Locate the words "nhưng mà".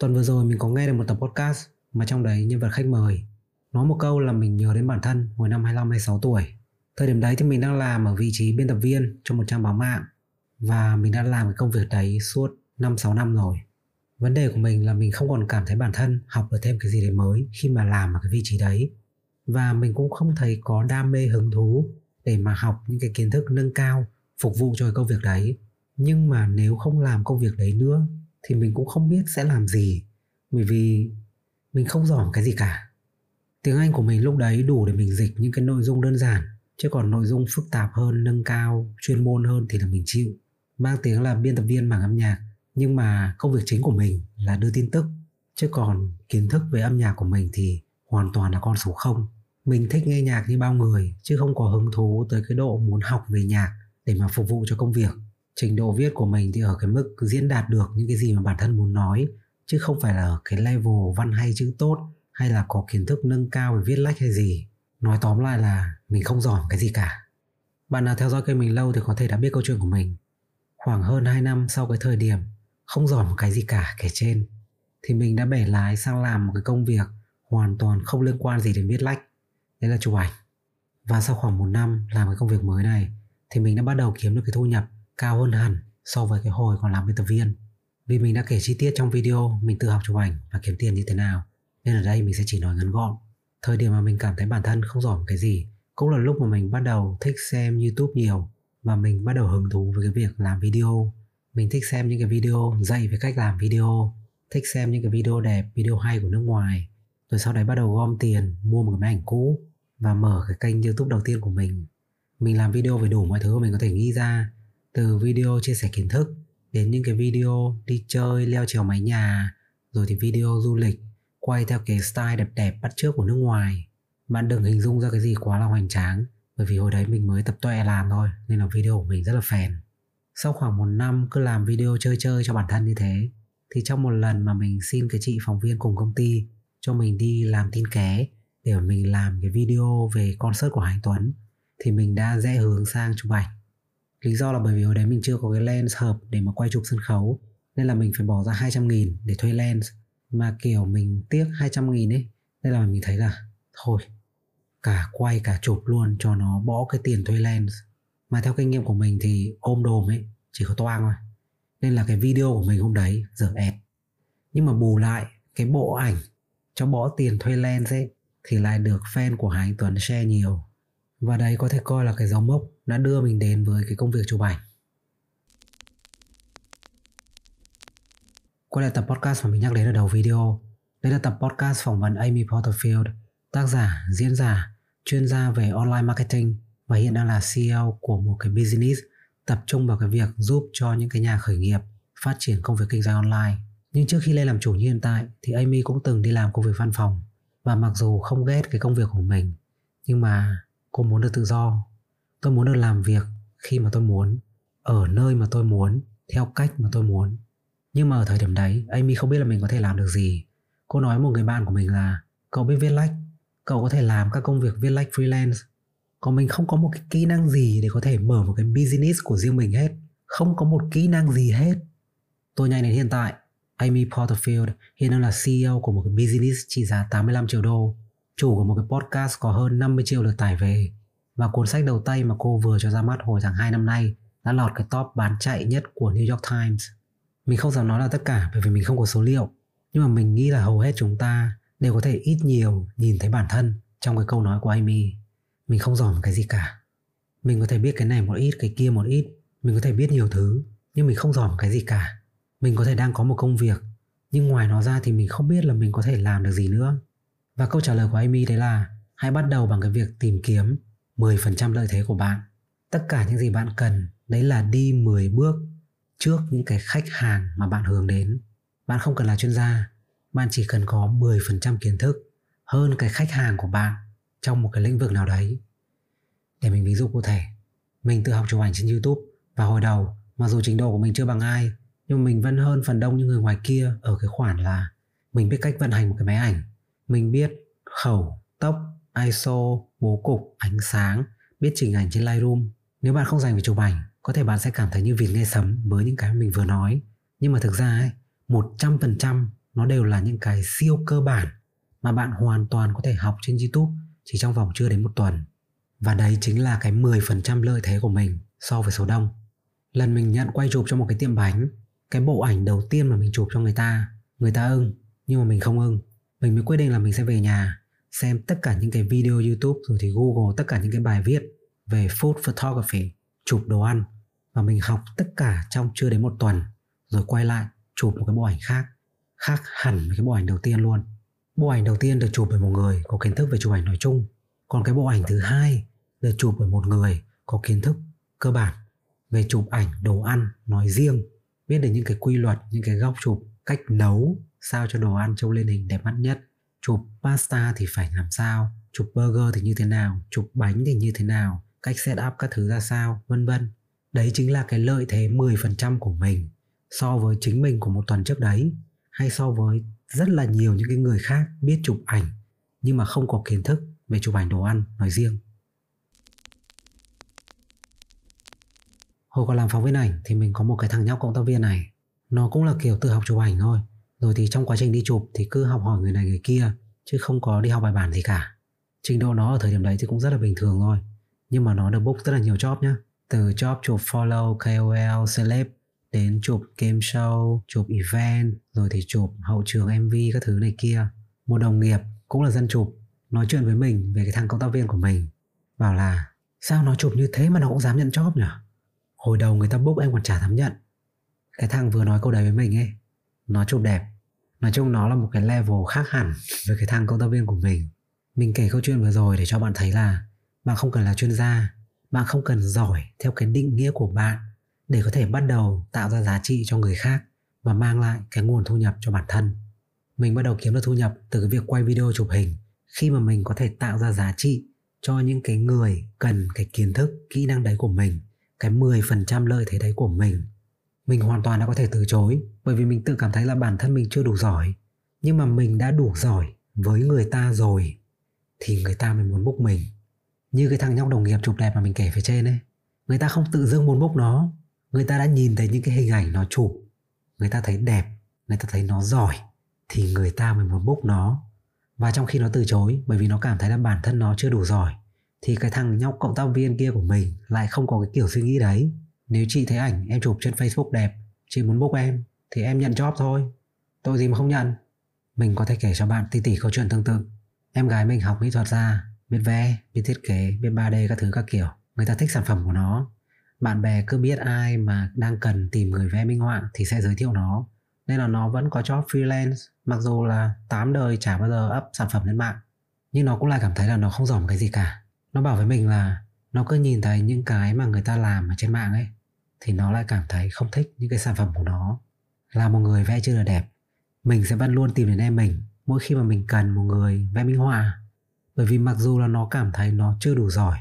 25.96-26.46, 42.74-43.34, 164.52-164.72, 200.06-200.62, 207.92-208.16, 239.92-240.08, 297.40-297.58, 315.26-315.46, 362.82-363.04, 381.50-381.74, 435.22-435.46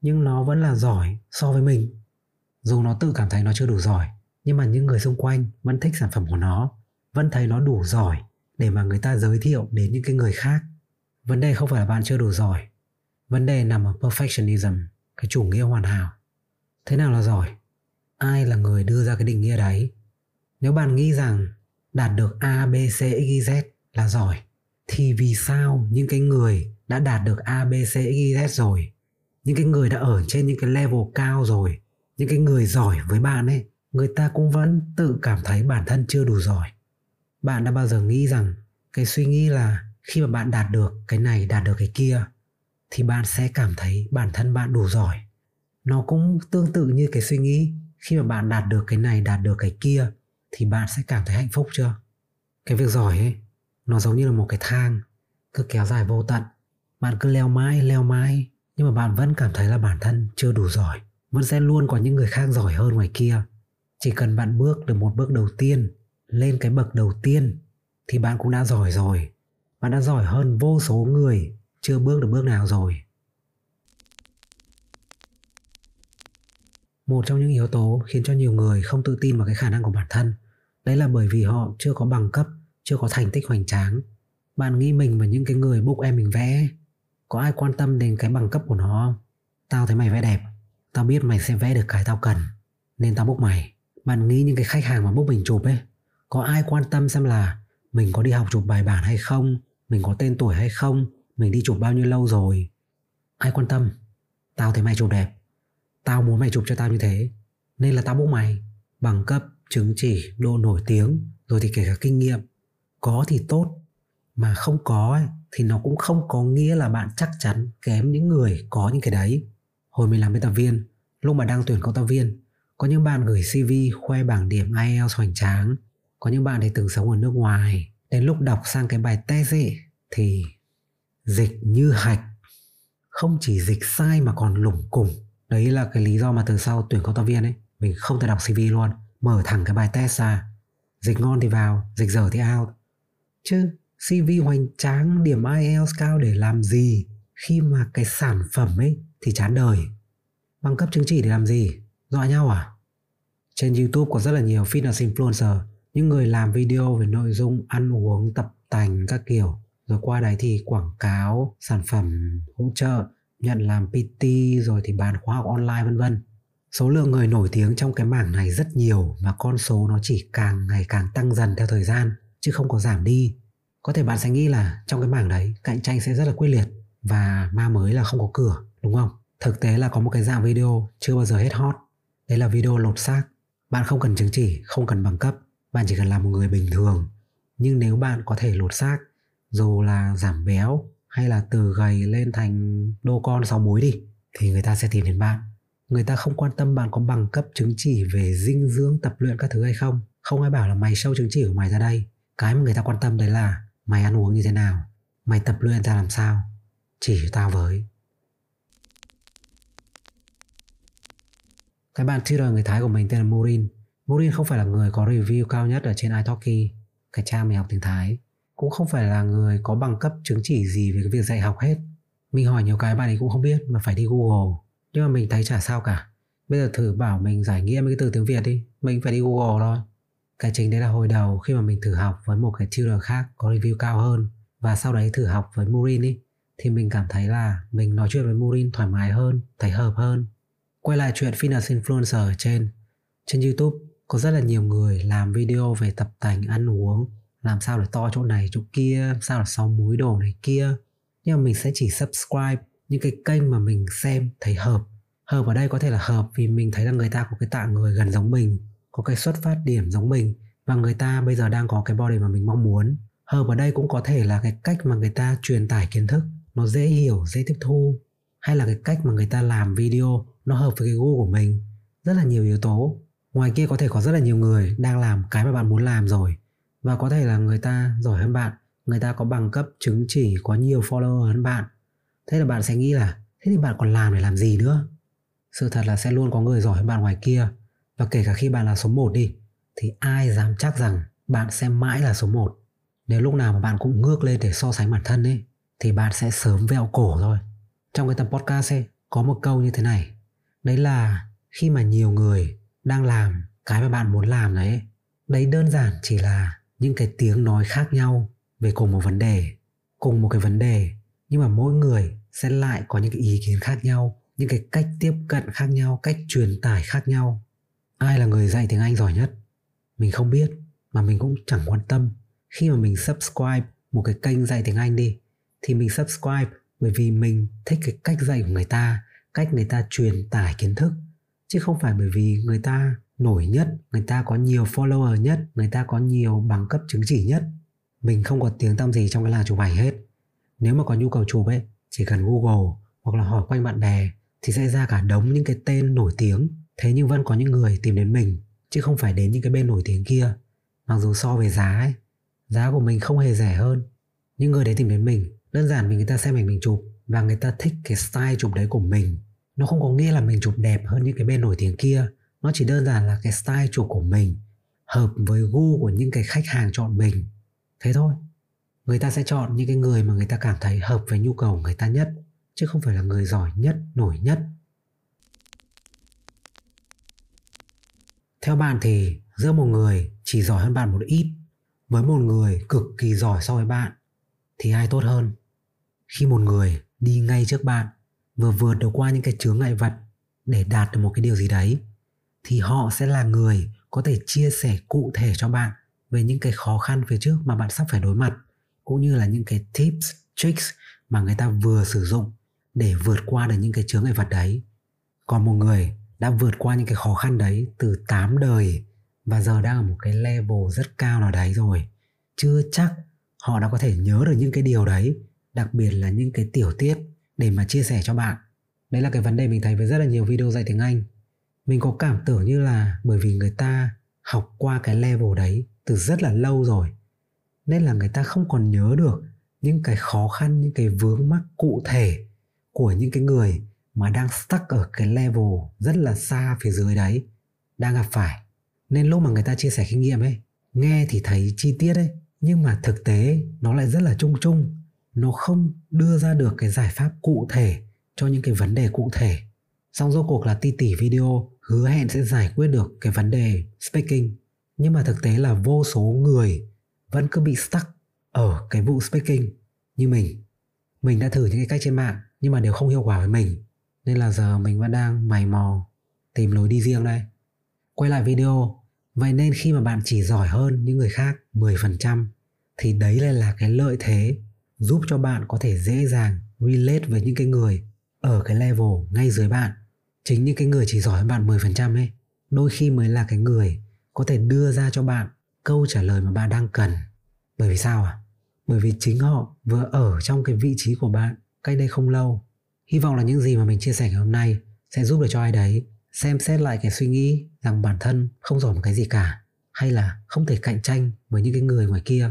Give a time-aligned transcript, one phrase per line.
[0.00, 2.00] nhưng nó vẫn là giỏi so với mình.
[2.62, 4.06] Dù nó tự cảm thấy nó chưa đủ giỏi,
[4.44, 6.70] nhưng mà những người xung quanh vẫn thích sản phẩm của nó,
[7.12, 8.22] vẫn thấy nó đủ giỏi
[8.58, 10.62] để mà người ta giới thiệu đến những cái người khác.
[11.24, 12.68] Vấn đề không phải là bạn chưa đủ giỏi,
[13.28, 14.84] vấn đề nằm ở perfectionism,
[15.16, 16.10] cái chủ nghĩa hoàn hảo.
[16.86, 17.48] Thế nào là giỏi?
[18.18, 19.92] Ai là người đưa ra cái định nghĩa đấy?
[20.64, 21.46] Nếu bạn nghĩ rằng
[21.92, 24.36] đạt được a, b, c, x, y, z là giỏi,
[24.86, 28.48] thì vì sao những cái người đã đạt được a, b, c, x, y, z
[28.48, 28.92] rồi,
[29.44, 31.80] những cái người đã ở trên những cái level cao rồi,
[32.16, 35.84] những cái người giỏi với bạn ấy, người ta cũng vẫn tự cảm thấy bản
[35.86, 36.68] thân chưa đủ giỏi?
[37.42, 38.54] Bạn đã bao giờ nghĩ rằng
[38.92, 42.24] cái suy nghĩ là khi mà bạn đạt được cái này, đạt được cái kia,
[42.90, 45.16] thì bạn sẽ cảm thấy bản thân bạn đủ giỏi?
[45.84, 49.20] Nó cũng tương tự như cái suy nghĩ khi mà bạn đạt được cái này,
[49.20, 50.12] đạt được cái kia
[50.56, 51.94] thì bạn sẽ cảm thấy hạnh phúc chưa?
[52.66, 53.34] Cái việc giỏi ấy,
[53.86, 55.00] nó giống như là một cái thang,
[55.54, 56.42] cứ kéo dài vô tận.
[57.00, 60.28] Bạn cứ leo mãi leo mãi, nhưng mà bạn vẫn cảm thấy là bản thân
[60.36, 61.00] chưa đủ giỏi.
[61.30, 63.42] Vẫn sẽ luôn có những người khác giỏi hơn ngoài kia.
[64.00, 65.92] Chỉ cần bạn bước được một bước đầu tiên,
[66.28, 67.58] lên cái bậc đầu tiên,
[68.08, 69.30] thì bạn cũng đã giỏi rồi.
[69.80, 73.00] Bạn đã giỏi hơn vô số người, chưa bước được bước nào rồi.
[77.06, 79.70] Một trong những yếu tố khiến cho nhiều người không tự tin vào cái khả
[79.70, 80.34] năng của bản thân
[80.84, 82.46] đấy là bởi vì họ chưa có bằng cấp,
[82.82, 84.00] chưa có thành tích hoành tráng.
[84.56, 86.68] Bạn nghĩ mình và những cái người book em mình vẽ,
[87.28, 89.14] có ai quan tâm đến cái bằng cấp của nó không?
[89.68, 90.40] Tao thấy mày vẽ đẹp,
[90.92, 92.36] tao biết mày sẽ vẽ được cái tao cần,
[92.98, 93.74] nên tao book mày.
[94.04, 95.78] Bạn nghĩ những cái khách hàng mà book mình chụp ấy,
[96.28, 97.58] có ai quan tâm xem là
[97.92, 101.06] mình có đi học chụp bài bản hay không, mình có tên tuổi hay không,
[101.36, 102.70] mình đi chụp bao nhiêu lâu rồi?
[103.38, 103.90] Ai quan tâm?
[104.56, 105.34] Tao thấy mày chụp đẹp,
[106.04, 107.30] tao muốn mày chụp cho tao như thế,
[107.78, 108.64] nên là tao bốc mày.
[109.00, 112.40] Bằng cấp chứng chỉ độ nổi tiếng rồi thì kể cả kinh nghiệm.
[113.00, 113.80] Có thì tốt
[114.36, 118.10] mà không có ấy, thì nó cũng không có nghĩa là bạn chắc chắn kém
[118.10, 119.46] những người có những cái đấy.
[119.90, 120.84] Hồi mình làm biên tập viên
[121.22, 122.40] lúc mà đang tuyển cộng tác viên
[122.78, 125.76] có những bạn gửi cv khoe bảng điểm ielts hoành tráng
[126.20, 127.92] có những bạn thì từng sống ở nước ngoài.
[128.10, 129.78] Đến lúc đọc sang cái bài test ấy
[130.10, 130.44] thì
[131.24, 132.20] dịch như hạch.
[133.08, 135.10] Không chỉ dịch sai mà còn lủng củng.
[135.48, 138.20] Đấy là cái lý do mà từ sau tuyển cộng tác viên ấy mình không
[138.20, 138.90] thể đọc cv luôn
[139.24, 140.44] mở thẳng cái bài test ra.
[141.00, 142.68] Dịch ngon thì vào, dịch dở thì out.
[143.42, 143.70] Chứ
[144.08, 147.06] cv hoành tráng, điểm ielts cao để làm gì?
[147.34, 149.78] Khi mà cái sản phẩm ấy thì chán đời.
[150.62, 151.70] Bằng cấp chứng chỉ để làm gì?
[152.08, 152.70] Dọa nhau à?
[153.54, 155.60] Trên youtube có rất là nhiều fitness influencer,
[155.94, 159.58] những người làm video về nội dung ăn uống, tập tành các kiểu.
[159.86, 163.04] Rồi qua đấy thì quảng cáo sản phẩm hỗ trợ,
[163.38, 164.24] nhận làm PT
[164.60, 166.22] rồi thì bán khóa học online, vân vân
[166.78, 169.98] số lượng người nổi tiếng trong cái mảng này rất nhiều và con số nó
[170.02, 173.36] chỉ càng ngày càng tăng dần theo thời gian, chứ không có giảm đi.
[173.82, 176.32] Có thể bạn sẽ nghĩ là trong cái mảng đấy, cạnh tranh sẽ rất là
[176.36, 176.68] quyết liệt
[177.02, 179.10] và ma mới là không có cửa, đúng không?
[179.40, 181.74] Thực tế là có một cái dạng video chưa bao giờ hết hot.
[182.28, 183.22] Đấy là video lột xác.
[183.70, 185.36] Bạn không cần chứng chỉ, không cần bằng cấp.
[185.72, 187.08] Bạn chỉ cần là một người bình thường.
[187.58, 188.98] Nhưng nếu bạn có thể lột xác,
[189.50, 194.02] dù là giảm béo hay là từ gầy lên thành đô con sáu múi đi,
[194.38, 195.40] thì người ta sẽ tìm đến bạn
[195.94, 199.14] người ta không quan tâm bạn có bằng cấp chứng chỉ về dinh dưỡng, tập
[199.18, 200.00] luyện các thứ hay không?
[200.22, 202.04] Không, ai bảo là mày show chứng chỉ của mày ra đây.
[202.38, 204.80] Cái mà người ta quan tâm đấy là mày ăn uống như thế nào?
[205.24, 206.40] Mày tập luyện ra làm sao?
[207.00, 207.84] Chỉ cho tao với.
[211.94, 213.68] Cái bạn tutor người Thái của mình tên là Morin
[214.06, 216.72] Morin không phải là người có review cao nhất ở trên italki,
[217.12, 218.18] cái trang mình học tiếng Thái.
[218.56, 221.40] Cũng không phải là người có bằng cấp chứng chỉ gì về cái việc dạy
[221.40, 221.76] học hết.
[222.32, 224.63] Mình hỏi nhiều cái bạn ấy cũng không biết mà phải đi google
[224.94, 226.08] nhưng mà mình thấy chả sao cả.
[226.48, 228.64] Bây giờ thử bảo mình giải nghĩa mấy cái từ tiếng việt đi.
[228.82, 229.78] Mình phải đi google thôi.
[230.38, 233.02] Cái chính đấy là hồi đầu khi mà mình thử học với một cái tutor
[233.02, 234.28] khác có review cao hơn
[234.60, 236.18] và sau đấy thử học với Murin đi,
[236.58, 239.92] thì mình cảm thấy là mình nói chuyện với Murin thoải mái hơn, thấy hợp
[239.96, 240.26] hơn.
[240.80, 242.68] Quay lại chuyện fitness influencer ở trên
[243.26, 243.76] trên youtube,
[244.08, 247.10] có rất là nhiều người làm video về tập tành ăn uống,
[247.42, 250.76] làm sao để to chỗ này chỗ kia sao là sáu múi đồ này kia.
[251.24, 252.62] Nhưng mà mình sẽ chỉ subscribe
[252.94, 254.80] những cái kênh mà mình xem thấy hợp.
[255.24, 257.48] Hợp ở đây có thể là hợp vì mình thấy là người ta có cái
[257.50, 258.58] tạng người gần giống mình,
[258.92, 260.34] có cái xuất phát điểm giống mình
[260.66, 262.96] và người ta bây giờ đang có cái body mà mình mong muốn.
[263.24, 266.06] Hợp ở đây cũng có thể là cái cách mà người ta truyền tải kiến
[266.06, 266.22] thức,
[266.54, 267.98] nó dễ hiểu, dễ tiếp thu,
[268.40, 271.30] hay là cái cách mà người ta làm video, nó hợp với cái gu của
[271.30, 271.62] mình.
[272.04, 273.00] Rất là nhiều yếu tố.
[273.32, 275.84] Ngoài kia có thể có rất là nhiều người đang làm cái mà bạn muốn
[275.84, 276.36] làm rồi.
[276.82, 278.52] Và có thể là người ta giỏi hơn bạn,
[278.86, 281.64] người ta có bằng cấp chứng chỉ, có nhiều follower hơn bạn
[282.26, 284.88] thế là bạn sẽ nghĩ là, thế thì bạn còn làm để làm gì nữa?
[285.52, 287.48] Sự thật là sẽ luôn có người giỏi hơn bạn ngoài kia.
[287.96, 289.34] Và kể cả khi bạn là số 1 đi,
[289.76, 292.58] thì ai dám chắc rằng bạn sẽ mãi là số 1
[293.06, 295.44] nếu lúc nào mà bạn cũng ngước lên để so sánh bản thân ấy,
[295.78, 297.38] thì bạn sẽ sớm vẹo cổ thôi
[297.92, 300.10] trong cái tập podcast ấy, có một câu như thế này.
[300.62, 304.82] Đấy là, khi mà nhiều người đang làm cái mà bạn muốn làm đấy
[305.28, 309.18] đấy đơn giản chỉ là những cái tiếng nói khác nhau về cùng một vấn
[309.18, 309.52] đề,
[309.98, 310.90] cùng một cái vấn đề
[311.28, 314.64] nhưng mà mỗi người sẽ lại có những cái ý kiến khác nhau, những cái
[314.72, 317.44] cách tiếp cận khác nhau, cách truyền tải khác nhau.
[317.98, 319.30] Ai là người dạy tiếng anh giỏi nhất?
[319.98, 320.50] Mình không biết,
[320.92, 322.10] mà mình cũng chẳng quan tâm.
[322.50, 323.62] Khi mà mình subscribe
[323.92, 325.18] một cái kênh dạy tiếng anh đi,
[325.62, 326.50] thì mình subscribe
[326.80, 329.04] bởi vì mình thích cái cách dạy của người ta,
[329.34, 330.92] cách người ta truyền tải kiến thức.
[331.48, 335.40] Chứ không phải bởi vì người ta nổi nhất, người ta có nhiều follower nhất,
[335.54, 337.42] người ta có nhiều bằng cấp chứng chỉ nhất.
[338.02, 339.94] Mình không có tiếng tăm gì trong cái làng chụp ảnh hết
[340.64, 343.80] nếu mà có nhu cầu chụp ấy, chỉ cần google hoặc là hỏi quanh bạn
[343.80, 344.10] bè
[344.42, 346.48] thì sẽ ra cả đống những cái tên nổi tiếng.
[346.76, 348.40] Thế nhưng vẫn có những người tìm đến mình,
[348.70, 350.34] chứ không phải đến những cái bên nổi tiếng kia.
[350.86, 351.94] Mặc dù so về giá ấy,
[352.48, 353.82] giá của mình không hề rẻ hơn.
[354.36, 356.84] Những người đấy tìm đến mình, đơn giản vì người ta xem ảnh mình chụp
[357.06, 359.18] và người ta thích cái style chụp đấy của mình.
[359.56, 362.06] Nó không có nghĩa là mình chụp đẹp hơn những cái bên nổi tiếng kia.
[362.42, 364.36] Nó chỉ đơn giản là cái style chụp của mình,
[364.86, 367.24] hợp với gu của những cái khách hàng chọn mình.
[367.80, 368.14] Thế thôi
[368.86, 371.34] người ta sẽ chọn những cái người mà người ta cảm thấy hợp với nhu
[371.34, 372.12] cầu của người ta nhất,
[372.54, 374.40] chứ không phải là người giỏi nhất, nổi nhất.
[378.42, 381.34] Theo bạn thì giữa một người chỉ giỏi hơn bạn một ít,
[381.88, 383.92] với một người cực kỳ giỏi so với bạn
[384.58, 385.32] thì ai tốt hơn?
[386.08, 387.86] Khi một người đi ngay trước bạn
[388.36, 389.92] vừa vượt được qua những cái chướng ngại vật
[390.46, 391.80] để đạt được một cái điều gì đấy,
[392.44, 395.72] thì họ sẽ là người có thể chia sẻ cụ thể cho bạn
[396.10, 398.36] về những cái khó khăn phía trước mà bạn sắp phải đối mặt
[398.84, 400.70] cũng như là những cái tips, tricks
[401.08, 402.32] mà người ta vừa sử dụng
[402.74, 404.62] để vượt qua được những cái chướng ngại vật đấy.
[405.26, 408.84] Còn một người đã vượt qua những cái khó khăn đấy từ 8 đời
[409.24, 411.88] và giờ đang ở một cái level rất cao nào đấy rồi.
[412.36, 412.94] Chưa chắc
[413.42, 415.16] họ đã có thể nhớ được những cái điều đấy,
[415.52, 416.98] đặc biệt là những cái tiểu tiết
[417.36, 418.36] để mà chia sẻ cho bạn.
[418.90, 421.02] Đấy là cái vấn đề mình thấy với rất là nhiều video dạy tiếng Anh.
[421.66, 423.90] Mình có cảm tưởng như là bởi vì người ta
[424.22, 426.96] học qua cái level đấy từ rất là lâu rồi
[427.66, 429.22] nên là người ta không còn nhớ được
[429.60, 432.26] những cái khó khăn, những cái vướng mắc cụ thể
[432.72, 433.62] của những cái người
[433.94, 437.24] mà đang stuck ở cái level rất là xa phía dưới đấy,
[437.78, 438.40] đang gặp phải.
[438.88, 440.36] Nên lúc mà người ta chia sẻ kinh nghiệm ấy,
[440.72, 442.08] nghe thì thấy chi tiết ấy,
[442.40, 444.80] nhưng mà thực tế nó lại rất là chung chung.
[445.14, 447.82] Nó không đưa ra được cái giải pháp cụ thể
[448.16, 449.38] cho những cái vấn đề cụ thể.
[449.92, 453.30] Xong rốt cuộc là ti tỉ video hứa hẹn sẽ giải quyết được cái vấn
[453.30, 454.28] đề speaking.
[454.76, 456.68] Nhưng mà thực tế là vô số người
[457.14, 457.86] vẫn cứ bị stuck
[458.32, 459.44] ở cái vụ speaking
[459.96, 460.44] như mình.
[461.02, 463.28] Mình đã thử những cái cách trên mạng nhưng mà đều không hiệu quả với
[463.28, 463.64] mình.
[464.04, 465.90] Nên là giờ mình vẫn đang mày mò
[466.34, 467.20] tìm lối đi riêng đây.
[467.94, 468.82] Quay lại video,
[469.14, 472.26] vậy nên khi mà bạn chỉ giỏi hơn những người khác 10%
[472.76, 474.38] thì đấy lại là cái lợi thế
[474.78, 477.84] giúp cho bạn có thể dễ dàng relate với những cái người
[478.20, 479.72] ở cái level ngay dưới bạn.
[480.24, 482.10] Chính những cái người chỉ giỏi hơn bạn 10% ấy,
[482.50, 483.82] đôi khi mới là cái người
[484.14, 485.28] có thể đưa ra cho bạn
[485.64, 486.92] câu trả lời mà bạn đang cần.
[487.58, 488.18] Bởi vì sao à
[488.66, 492.08] bởi vì chính họ vừa ở trong cái vị trí của bạn cách đây không
[492.08, 492.44] lâu.
[492.86, 494.58] Hy vọng là những gì mà mình chia sẻ ngày hôm nay
[494.90, 498.28] sẽ giúp được cho ai đấy xem xét lại cái suy nghĩ rằng bản thân
[498.40, 501.62] không giỏi một cái gì cả, hay là không thể cạnh tranh với những cái
[501.62, 502.30] người ngoài kia.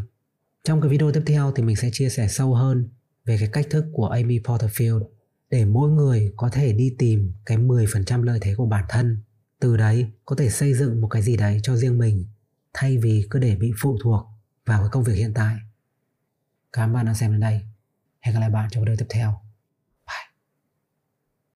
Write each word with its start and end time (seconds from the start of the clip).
Trong 0.63 0.81
cái 0.81 0.89
video 0.89 1.11
tiếp 1.11 1.23
theo 1.25 1.51
thì 1.55 1.63
mình 1.63 1.75
sẽ 1.75 1.89
chia 1.93 2.09
sẻ 2.09 2.27
sâu 2.27 2.53
hơn 2.53 2.89
về 3.25 3.37
cái 3.39 3.49
cách 3.53 3.67
thức 3.69 3.85
của 3.93 4.07
Amy 4.07 4.39
Porterfield 4.39 5.03
để 5.49 5.65
mỗi 5.65 5.89
người 5.89 6.33
có 6.37 6.49
thể 6.49 6.73
đi 6.73 6.95
tìm 6.99 7.33
cái 7.45 7.57
10% 7.57 8.23
lợi 8.23 8.39
thế 8.41 8.55
của 8.55 8.65
bản 8.65 8.85
thân. 8.89 9.17
Từ 9.59 9.77
đấy 9.77 10.07
có 10.25 10.35
thể 10.35 10.49
xây 10.49 10.73
dựng 10.73 11.01
một 11.01 11.07
cái 11.07 11.21
gì 11.21 11.37
đấy 11.37 11.59
cho 11.63 11.75
riêng 11.75 11.97
mình 11.97 12.25
thay 12.73 12.97
vì 12.97 13.27
cứ 13.29 13.39
để 13.39 13.55
bị 13.55 13.71
phụ 13.81 13.97
thuộc 14.03 14.25
vào 14.65 14.79
cái 14.79 14.89
công 14.91 15.03
việc 15.03 15.13
hiện 15.13 15.33
tại. 15.33 15.57
Cảm 16.73 16.89
ơn 16.89 16.93
bạn 16.93 17.05
đã 17.05 17.13
xem 17.13 17.31
đến 17.31 17.39
đây. 17.39 17.61
Hẹn 18.19 18.33
gặp 18.35 18.39
lại 18.39 18.49
bạn 18.49 18.69
trong 18.71 18.83
video 18.83 18.95
tiếp 18.97 19.05
theo. 19.09 19.42